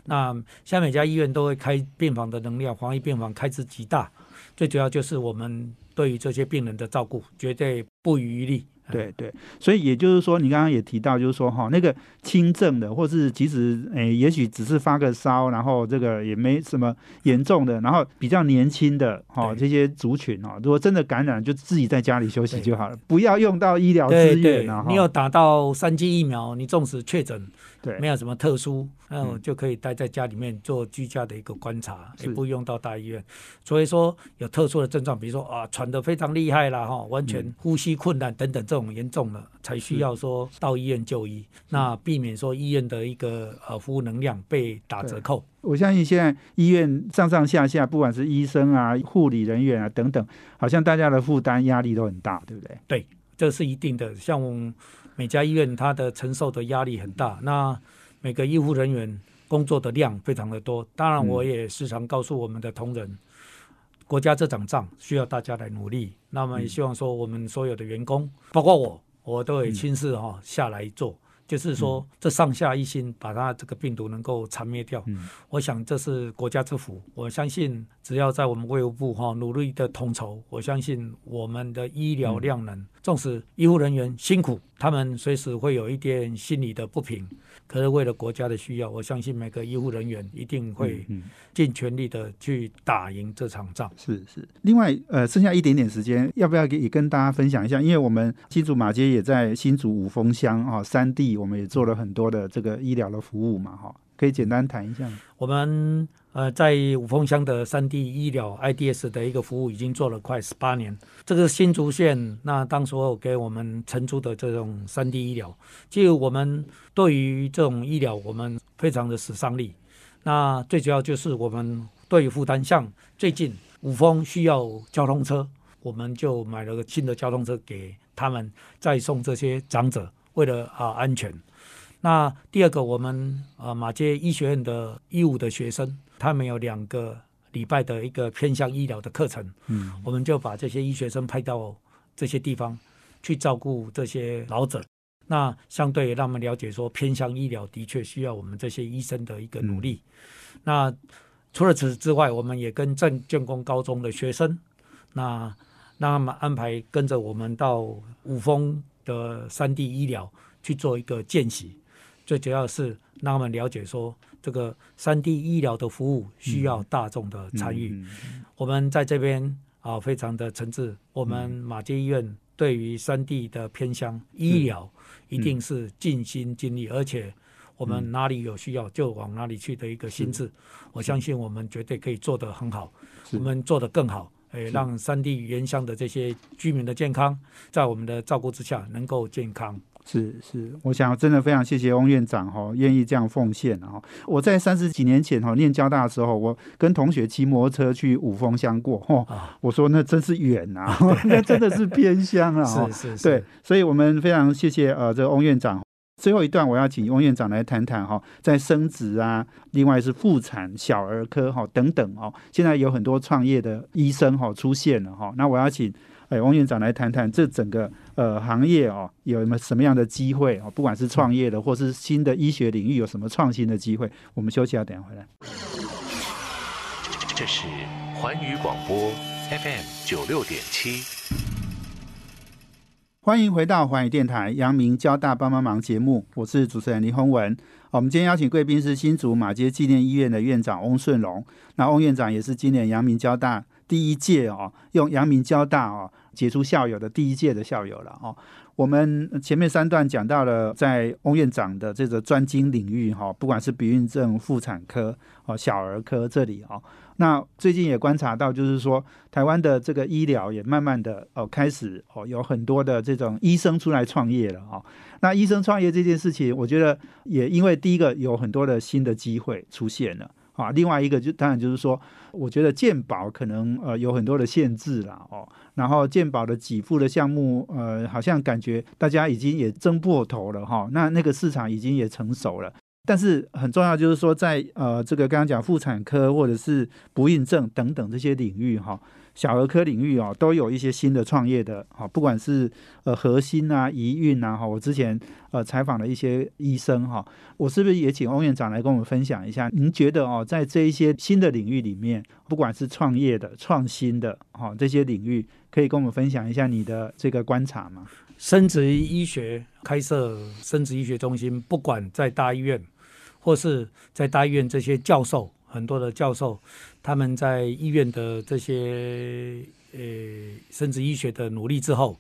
[0.05, 4.11] 那像每家医院都会开病房的能量，防疫病房开支极大，
[4.57, 8.67] 最主要就是我们对于这些病人的照顾绝对不遗余力。
[8.91, 16.95] 对对，所以也就是说，你刚刚也提到，就是说哈，那个轻症的，或是即使诶，也许只是发个烧，然后这个也没什么
[17.25, 19.65] 严重的，然后比较年轻的哈，对。
[19.65, 27.47] 这些族群哦，如果真的感染，就自己在家里休息就好了，不要用到医疗资源然后你有打到三剂疫苗，你纵使确诊，
[27.85, 33.23] 对没有什么特殊，那我嗯就可以待在家里面做居家的一个观察，是也不用到大医院。
[33.63, 45.45] 所以说有特殊的症状，比如说啊喘得非常厉害啦，哈，完全嗯呼吸困难等等这种严重的，才需要说到医院就医，那避免说医院的一个呃服务能量被打折扣。
[45.61, 50.27] 我相信现在医院上上下下，不管是医生啊、护理人员啊等等，
[50.59, 53.07] 好像大家的负担压力都很大，对不对？
[53.37, 54.15] 这是一定的。
[54.15, 54.73] 像我们
[55.17, 57.79] 每家医院，它的承受的压力很大，那
[58.21, 60.87] 每个医护人员工作的量非常的多。
[60.97, 63.17] 当然，嗯我也时常告诉我们的同仁，
[64.07, 66.13] 国家这场仗需要大家来努力。
[66.31, 71.17] 那么也希望说，我们所有的员工，包括我，我都会亲自哈、下来做。
[71.47, 75.03] 就是说，这上下一心，把它这个病毒能够铲灭掉。
[75.07, 77.03] 嗯我想这是国家之福。
[77.15, 87.29] 我相信，只要在我们卫务部哈努力的统筹，我相信我们的医疗量能，纵使医护人员辛苦，他们随时会有一点心理的不平，
[87.67, 91.23] 可是为了国家的需要，我相信每个医护人员一定会嗯。
[91.53, 93.89] 尽全力的去打赢这场仗。
[93.97, 97.81] 是是，另外呃，剩下一点点时间，要不要也跟大家分享一下？
[97.81, 105.07] 因为我们新竹马街也在新竹五峰乡哈、三地，我们也做了很多的这个医疗的服务嘛哈、可以简单谈一下？
[105.37, 110.97] 我们呃在五峰乡的三 D 医疗 IDS 的一个服务已经做了快十八年。
[111.25, 115.57] 这个新竹县那当时候给我们承租的这种三 D 医疗，
[115.89, 119.75] 其实我们对于这种医疗我们非常的死伤力。
[120.25, 125.49] 那最主要就是我们对于负担，像最近五峰需要交通车，
[125.83, 131.33] 我们就买了个新的交通车给他们再送这些长者，为了啊安全。
[132.01, 137.21] 那第二个，我们啊马街医学院的医务的学生，他们有两个
[137.53, 141.75] 礼拜的一个偏向医疗的课程，嗯我们就把这些医学生派到
[142.17, 142.79] 这些地方
[143.23, 144.83] 去照顾这些老者。
[145.27, 150.03] 那相对让他们了解说，偏向医疗的确需要我们这些医生的一个努力。
[150.63, 150.95] 那
[151.53, 154.59] 除了此之外，我们也跟正建工高中的学生，
[155.13, 155.55] 那
[155.97, 157.81] 让他们安排跟着我们到
[158.25, 160.31] 五峰的山地医疗
[160.63, 161.79] 去做一个见习。
[162.27, 168.05] 最主要是让他们了解说，这个山地医疗的服务需要大众的参与。
[168.57, 170.95] 我们在这边啊，非常的诚挚。
[171.13, 174.91] 我们马街医院对于山地的偏乡医疗，
[175.29, 177.33] 一定是尽心尽力，而且
[177.77, 180.51] 我们哪里有需要就往哪里去的一个心智。
[180.93, 182.93] 我相信我们绝对可以做得很好，
[183.33, 184.31] 我们做得更好。
[184.53, 187.37] 诶，让山地原乡的这些居民的健康，
[187.73, 189.81] 在我们的照顾之下能够健康。
[190.07, 199.57] 是是，我想真的非常谢谢翁院长哈、愿意这样奉献哈、我在三十几年前哈、念交大的时候，我跟同学骑摩托车去五峰乡过哈、啊。
[199.63, 205.83] 我说那真是远啊、 那真的是偏乡啊、哈是是是，对，所以我们非常谢谢呃这个翁院长。
[206.21, 215.93] 最后一段我要请翁院长来谈谈哈，在生殖啊，另外是妇产、小儿科哈等等哦，现在有很多创业的医生哈出现了哈，那我要请
[216.29, 225.27] 哎翁院长来谈谈这整个呃行业哦有没有什么样的机会哦，不管是创业的或是新的医学领域有什么创新的机会，我们休息下，等下回来。
[227.37, 227.67] 这是
[228.15, 229.11] 环宇广播
[229.51, 231.03] FM 九六点七。
[233.21, 237.57] 欢迎回到环宇电台阳明交大帮帮忙节目，我是主持人林宏文。
[237.91, 241.45] 我们今天邀请贵宾是新竹马街纪念医院的院长翁顺龙。
[241.77, 248.37] 那翁院长也是今年阳明交大第一届哦，用阳明交大哦杰出校友的第一届的校友了哦。
[248.75, 256.83] 我们前面三段讲到了在翁院长的这个专精领域哈，不管是避孕症、妇产科、哦小儿科这里哦。
[257.19, 264.85] 那最近也观察到，就是说台湾的这个医疗也慢慢的哦开始哦有很多的这种医生出来创业了哦。
[265.21, 272.01] 那医生创业这件事情，我觉得也因为第一个有很多的新的机会出现了啊，另外一个就当然就是说，
[272.33, 275.49] 我觉得健保可能呃有很多的限制啦哦。
[275.75, 280.89] 然后健保的给付的项目呃好像感觉大家已经也争破头了哈。
[280.93, 282.73] 那那个市场已经也成熟了。
[283.07, 288.99] 但是很重要，就是说，在呃这个刚刚讲妇产科或者是不孕症等等这些领域哈，
[289.35, 292.71] 小儿科领域哦，都有一些新的创业的哈，不管是
[293.03, 295.19] 呃核心啊、遗孕啊哈，我之前
[295.51, 297.25] 呃采访了一些医生哈，
[297.57, 299.69] 我是不是也请翁院长来跟我们分享一下？
[299.73, 308.07] 您觉得哦，在这一些新的领域里面，不管是创业的、创新的哈这些领域，可以跟我们分享一下你的这个观察吗？
[308.39, 312.81] 生殖医学开设生殖医学中心，不管在大医院。
[313.41, 316.57] 或是在大医院，这些教授很多的教授，
[317.03, 319.61] 他们在医院的这些
[319.93, 319.99] 呃
[320.71, 322.17] 生殖医学的努力之后，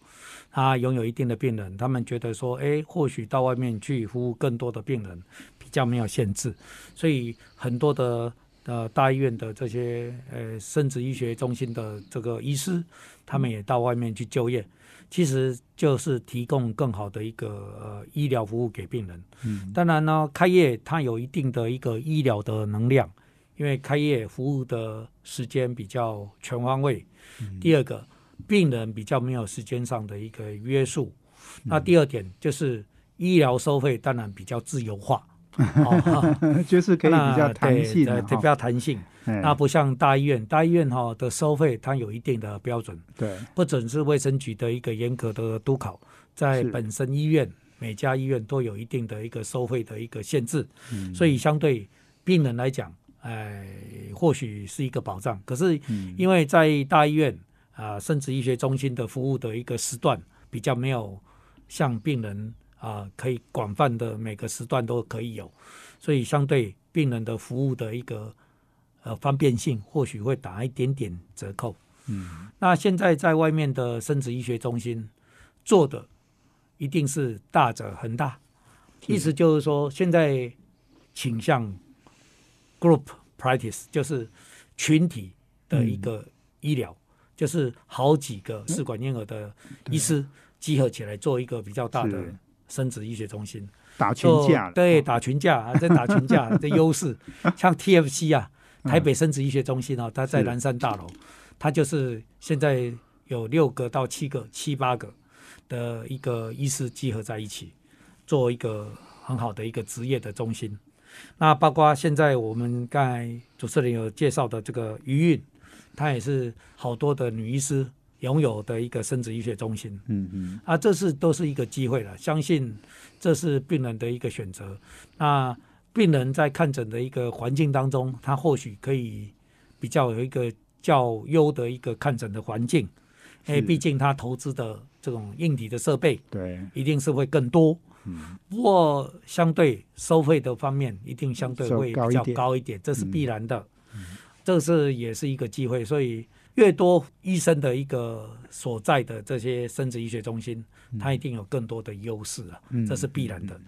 [0.50, 5.22] 他拥有一定的病人，他们觉得说，哎，或许到外面去服务更多的病人，
[5.56, 6.52] 比较没有限制，
[6.96, 8.32] 所以很多的
[8.64, 12.82] 呃大医院的这些呃生殖医学中心的这个医师，
[13.24, 14.66] 他们也到外面去就业。
[15.10, 17.46] 其实就是提供更好的一个
[17.80, 19.22] 呃医疗服务给病人。
[19.44, 23.08] 嗯，当然呢，开业它有一定的一个医疗的能量，
[23.56, 27.04] 因为开业服务的时间比较全方位。
[27.60, 28.06] 第二个，
[28.46, 31.12] 病人比较没有时间上的一个约束。
[31.62, 32.84] 那第二点就是
[33.16, 35.26] 医疗收费当然比较自由化。
[36.66, 38.98] 就是可以比较弹性，对，比较弹性。
[39.24, 46.00] 那不像大医院，大医院哈的收费它有一定的标准，对，不准是卫生局的一个严格的督考，
[46.34, 50.66] 在本身医院每家医院都有一定的一个收费的一个限制，
[51.14, 51.88] 所以相对
[52.24, 52.92] 病人来讲，
[53.24, 53.66] 哎，
[54.14, 55.42] 或许是一个保障。
[55.44, 55.78] 可是
[56.16, 57.37] 因为在大医院
[57.72, 61.20] 啊，生殖医学中心的服务的一个时段比较没有
[61.68, 62.54] 像病人。
[62.84, 65.50] 啊，可以广泛的每个时段都可以有，
[65.98, 68.30] 所以相对病人的服务的一个
[69.04, 71.74] 呃方便性，或许会打一点点折扣。
[72.08, 75.08] 嗯，那现在在外面的生殖医学中心
[75.64, 76.06] 做的
[76.76, 78.38] 一定是大者恒大，
[79.06, 80.52] 意思就是说现在
[81.14, 81.74] 倾向
[82.85, 83.05] group
[83.38, 84.29] practice，就是
[84.77, 85.33] 群体
[85.68, 86.27] 的一个
[86.61, 86.94] 医疗，
[87.35, 89.53] 就是好几个试管婴儿的
[89.90, 90.25] 医师
[90.61, 92.23] 集合起来做一个比较大的。
[92.66, 93.68] 生殖医学中心。
[93.99, 97.16] 打群架，对，打群架啊，在打群架 的优势，
[97.57, 98.51] 像 TFC 啊，
[98.83, 101.07] 台北生殖医学中心啊，它在南山大楼，
[101.59, 102.92] 它就是现在
[103.27, 105.12] 有六个到七个、七八个
[105.68, 107.75] 的一个医师集合在一起，
[108.27, 108.90] 做一个
[109.23, 110.77] 很好的一个职业的中心。
[111.38, 115.42] 那包括现在我们刚才主持人有介绍的这个余韵，
[115.94, 117.87] 她也是好多的女医师。
[118.20, 122.16] 拥有的一个生殖医学中心，嗯嗯，啊，这是都是一个机会了。
[122.16, 122.74] 相信
[123.20, 124.79] 这是病人的一个选择。
[125.18, 125.55] 那
[125.92, 129.29] 病人在看诊的一个环境当中，他或许可以
[129.79, 130.50] 比较有一个
[130.81, 132.88] 较优的一个看诊的环境。
[133.46, 137.79] 因为毕竟他投资的这种硬体的设备，对，一定是会更多。
[138.04, 143.66] 嗯，不过相对收费的方面，一定相对会比较高一点，这是必然的。
[143.94, 146.26] 嗯，这是也是一个机会，所以。
[146.54, 150.64] 越多医生的一个所在的这些生殖医学中心，
[151.00, 153.60] 它一定有更多的优势啊，这是必然的。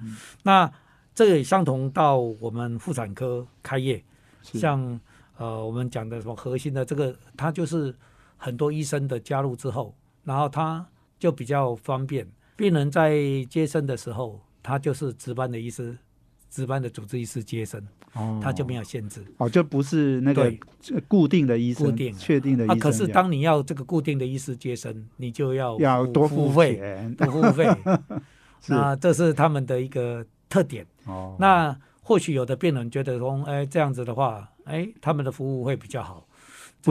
[0.45, 0.73] 那
[1.13, 4.01] 这也相同到我们妇产科开业，
[4.41, 5.01] 像
[5.37, 7.93] 呃我们讲的什么核心的这个，它就是
[8.37, 10.87] 很多医生的加入之后，然后他
[11.19, 12.25] 就比较方便，
[12.57, 13.15] 病人在
[13.49, 15.97] 接生的时候，他就是值班的医师。
[16.49, 17.79] 值班的主治医师接生，
[18.15, 20.51] 哦，他就没有限制，哦，就不是那个
[21.07, 22.77] 固定的医生，固定确定的医生。
[22.79, 26.81] 啊，可是当你要这个固定的医师接生，你就要要多付费，
[27.19, 27.69] 多付费。
[28.69, 30.87] 那这是他们的一个特点。
[31.05, 36.27] 哦，那或许有的病人觉得说，哎，这样子的话，哎，他们的服务会比较好，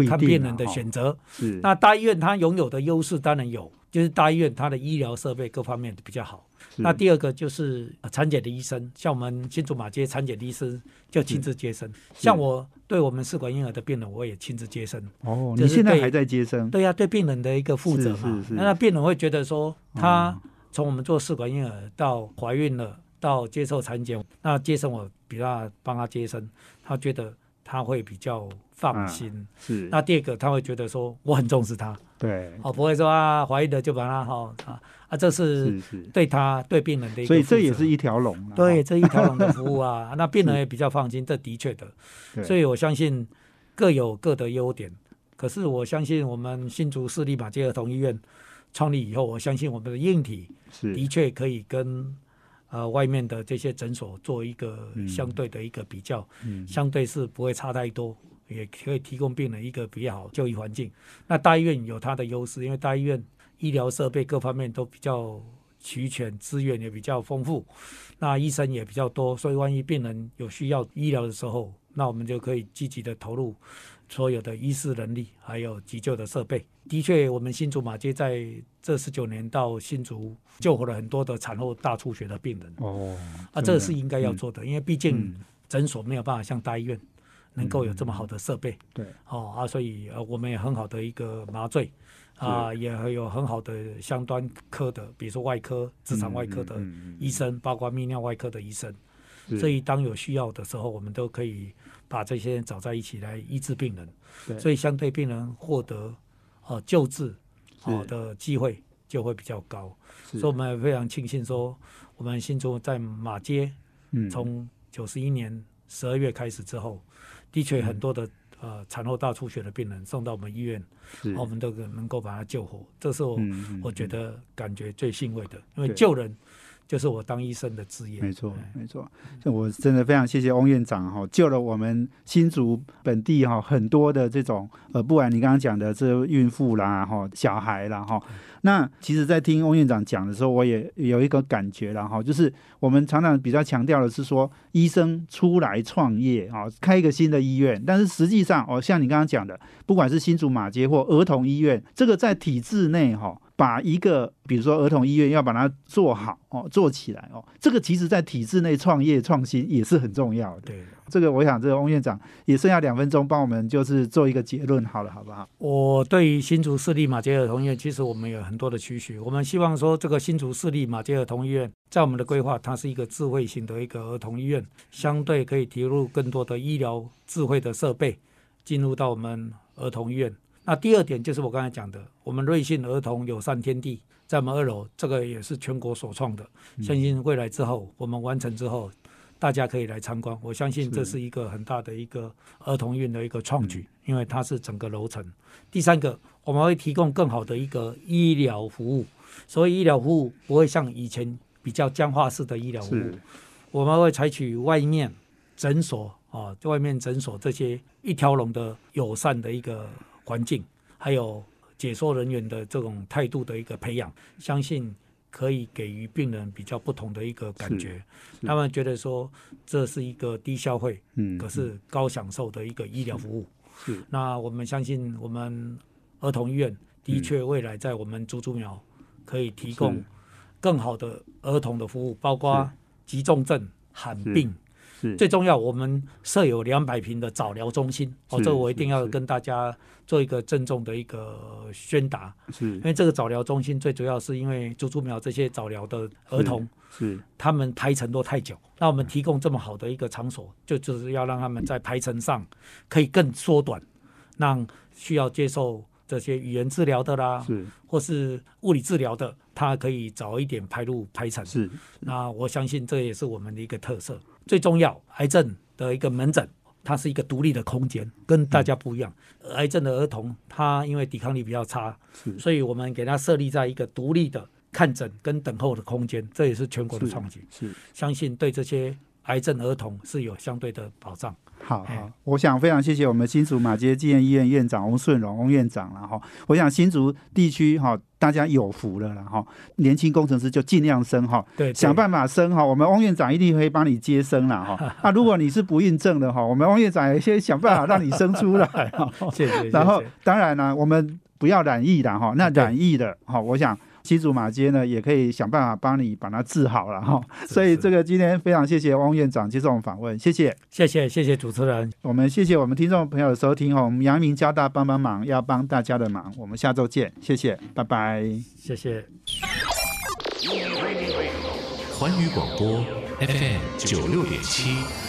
[0.07, 1.17] 看病人的选择。
[1.31, 6.45] 是那大医院它拥有的优势当然有，就是大医院它的医疗设备各方面比较好。
[6.75, 11.89] 那第二个就是呃产检的医生，像我们新竹马街产检的医师就亲自接生。
[12.13, 15.01] 像我对我们试管婴儿的病人，我也亲自接生。
[15.21, 16.69] 哦，你现在还在接生？
[16.69, 18.35] 对呀、对病人的一个负责嘛。
[18.35, 20.41] 是是是那病人会觉得说，他哦
[20.73, 26.49] 从我们做试管婴儿到怀孕了，到接受产检，那接生我比较帮他接生，
[26.83, 27.33] 他觉得
[27.65, 29.45] 他会比较放心。
[29.57, 38.53] 是，那第二个，他会觉得说我很重视他，对，哦，不会说啊怀疑的就把他哈啊啊，这是是是，对他对病人的一个，所以这也是一条龙啊。
[38.55, 41.87] 对这一条龙的服务啊， 那病人也比较放心，这的确的。
[42.43, 43.27] 所以我相信
[43.73, 44.89] 各有各的优点。
[45.35, 48.17] 可是我相信我们新竹市立马街儿童医院
[48.71, 50.47] 创立以后，我相信我们的硬体
[50.93, 52.15] 的确可以跟
[52.75, 58.13] 呃外面的这些诊所做一个嗯相对的一个比较，嗯相对是不会差太多，
[58.49, 60.91] 也可以提供病人一个比较好就医环境。
[61.25, 63.23] 那大医院有它的优势，因为大医院
[63.59, 65.41] 医疗设备各方面都比较
[65.79, 67.65] 齐全，资源也比较丰富，
[68.19, 73.55] 那医生也比较多，所以万一病人有需要医疗的时候，那我们就可以积极的投入
[74.09, 76.65] 所有的医师人力，还有急救的设备。
[76.87, 78.45] 的确，我们新竹马街在
[78.81, 82.73] 这十九年到新竹救活了很多的产后大出血的病人。
[82.77, 83.17] 哦，
[83.51, 85.35] 啊，这是应该要做的，因为毕竟嗯。
[85.67, 86.97] 诊所没有办法像大医院
[87.55, 88.77] 能够有这么好的设备。
[88.93, 91.91] 对，哦啊，所以呃，我们也很好的一个麻醉
[92.37, 97.17] 啊，也有很好的相关科的，比如说外科、直肠外科的嗯嗯嗯。
[97.19, 98.93] 医生，包括泌尿外科的医生。
[99.47, 99.59] 是。
[99.59, 101.71] 所以当有需要的时候，我们都可以
[102.07, 104.59] 把这些人找在一起来医治病人。
[104.59, 106.13] 所以相对病人获得
[106.67, 107.33] 呃救治
[107.83, 109.95] 哦是的机会就会比较高。
[110.23, 111.77] 所以我们也非常庆幸说，
[112.17, 113.71] 我们新竹在马街
[114.11, 114.29] 嗯。
[114.29, 117.01] 从九十一年十二月开始之后，
[117.51, 118.27] 的确很多的
[118.59, 120.83] 呃产后大出血的病人送到我们医院，
[121.37, 123.37] 我们都能够把他救活，这是我、
[123.83, 126.35] 我觉得感觉最欣慰的，因为救人
[126.87, 128.21] 就是我当医生的职业。
[128.21, 129.09] 没错哎，没错。
[129.43, 138.21] 像我真的非常谢谢翁院长哈，救了我们新竹本地哈很多的这种呃，不管你刚刚讲的这孕妇啦哈、小孩啦哈。
[138.61, 160.61] 那其实，在听翁院长讲的时候，我也有一个感觉了哈，就是我们常常比较强调的是说，医生出来创业啊，开一个新的医院，但是实际上哦，像你刚刚讲的，不管是新竹马街或儿童医院，这个在体制内哈、把一个比如说儿童医院要把它做好哦，做起来哦，这个其实在体制内创业创新也是很重要的。
[160.65, 165.47] 对，这个我想这个翁院长也剩下两分钟，帮我们就是做一个结论好了，好不好？
[165.57, 169.17] 我对于新竹市立马街儿童医院，其实我们有很多的期许。
[169.19, 178.19] 我们希望说，这个新竹市立马街儿童医院，在我们的规划，它是一个智慧型的一个儿童医院，相对可以提入更多的医疗智慧的设备，
[178.65, 180.35] 进入到我们儿童医院。
[180.65, 186.45] 那第二点就是我刚才讲的，我们瑞信儿童友善天地在我们二楼，这个也是全国首创的。
[186.81, 188.91] 相信未来之后，我们完成之后，
[189.37, 190.35] 大家可以来参观。
[190.41, 195.23] 我相信这是是一个很大的一个儿童院的一个创举，因为它是整个楼层。
[195.69, 199.05] 第三个，我们会提供更好的一个医疗服务。
[199.45, 203.11] 所以医疗服务，不会像以前比较僵化式的医疗服务，
[203.69, 205.13] 我们会采取外面
[205.55, 209.87] 诊所啊，外面诊所这些一条龙的友善的一个
[210.25, 210.63] 环境，
[210.97, 211.43] 还有
[211.77, 214.93] 解说人员的这种态度的一个培养，相信
[215.29, 218.03] 可以给予病人比较不同的一个感觉。
[218.41, 219.31] 他们觉得说
[219.65, 223.45] 这是一个低消费，嗯，可是高享受的一个医疗服务。
[223.85, 225.77] 是那我们相信我们
[226.21, 228.81] 儿童医院的确未来在我们猪猪苗
[229.25, 230.01] 可以提供
[230.59, 232.67] 更好的儿童的服务，包括
[233.05, 234.53] 急重症、罕病。
[235.05, 235.15] 是。
[235.15, 239.75] 最重要，我们设有两百平的早疗中心哦，这我一定要跟大家
[240.07, 242.75] 做一个郑重的一个宣达，是。
[242.77, 252.45] 因为这个早疗中心最主要是因为猪猪苗这些早疗的儿童，是他们排程都太久，那我们提供这么好的一个场所，就就是要让他们在排程上
[252.89, 253.81] 可以更缩短，
[254.37, 257.65] 让需要接受这些语言治疗的啦，是。
[257.87, 261.45] 或是物理治疗的，他可以早一点排入排程。
[261.45, 261.69] 是。
[261.99, 264.19] 那我相信这也是我们的一个特色。
[264.45, 266.47] 最重要，癌症的一个门诊，
[266.83, 269.13] 它是一个独立的空间，跟大家不一样。
[269.55, 277.47] 癌症的儿童，他因为抵抗力比较差，是所以我们给他设立在一个独立的看诊跟等候的空间，这也是全国的创举。
[277.49, 278.95] 是相信对这些
[279.25, 281.31] 癌症儿童是有相对的保障。
[281.31, 286.21] 哎好好，我想非常谢谢我们新竹马街纪念医院院长翁顺荣翁院长了哈。
[286.47, 289.43] 我想新竹地区哈，大家有福了了哈，
[289.77, 294.75] 年轻工程师就尽量生哈，对，对想办法生哈，我们翁院长一定会帮你接生了哈。
[295.01, 299.09] 啊，如果你是不孕症的哈，我们翁院长也先想办法让你生出来哈。
[299.33, 299.69] 谢谢。
[299.69, 303.75] 然后当然呢，我们不要染疫的哈，那对染疫的哈，我想。
[304.05, 310.55] 新竹马街呢，也可以想办法帮你把它治好了哈，所以是这个今天非常谢谢汪院长接受我们访问，谢谢。
[310.69, 318.23] 谢谢谢谢主持人，我们谢谢我们听众朋友的收听哦，我们阳明交大帮帮忙，要帮大家的忙，我们下周见，谢谢，拜拜。
[318.57, 319.03] 谢谢。
[321.97, 322.83] 环宇广播
[323.19, 325.04] FM 九六点七。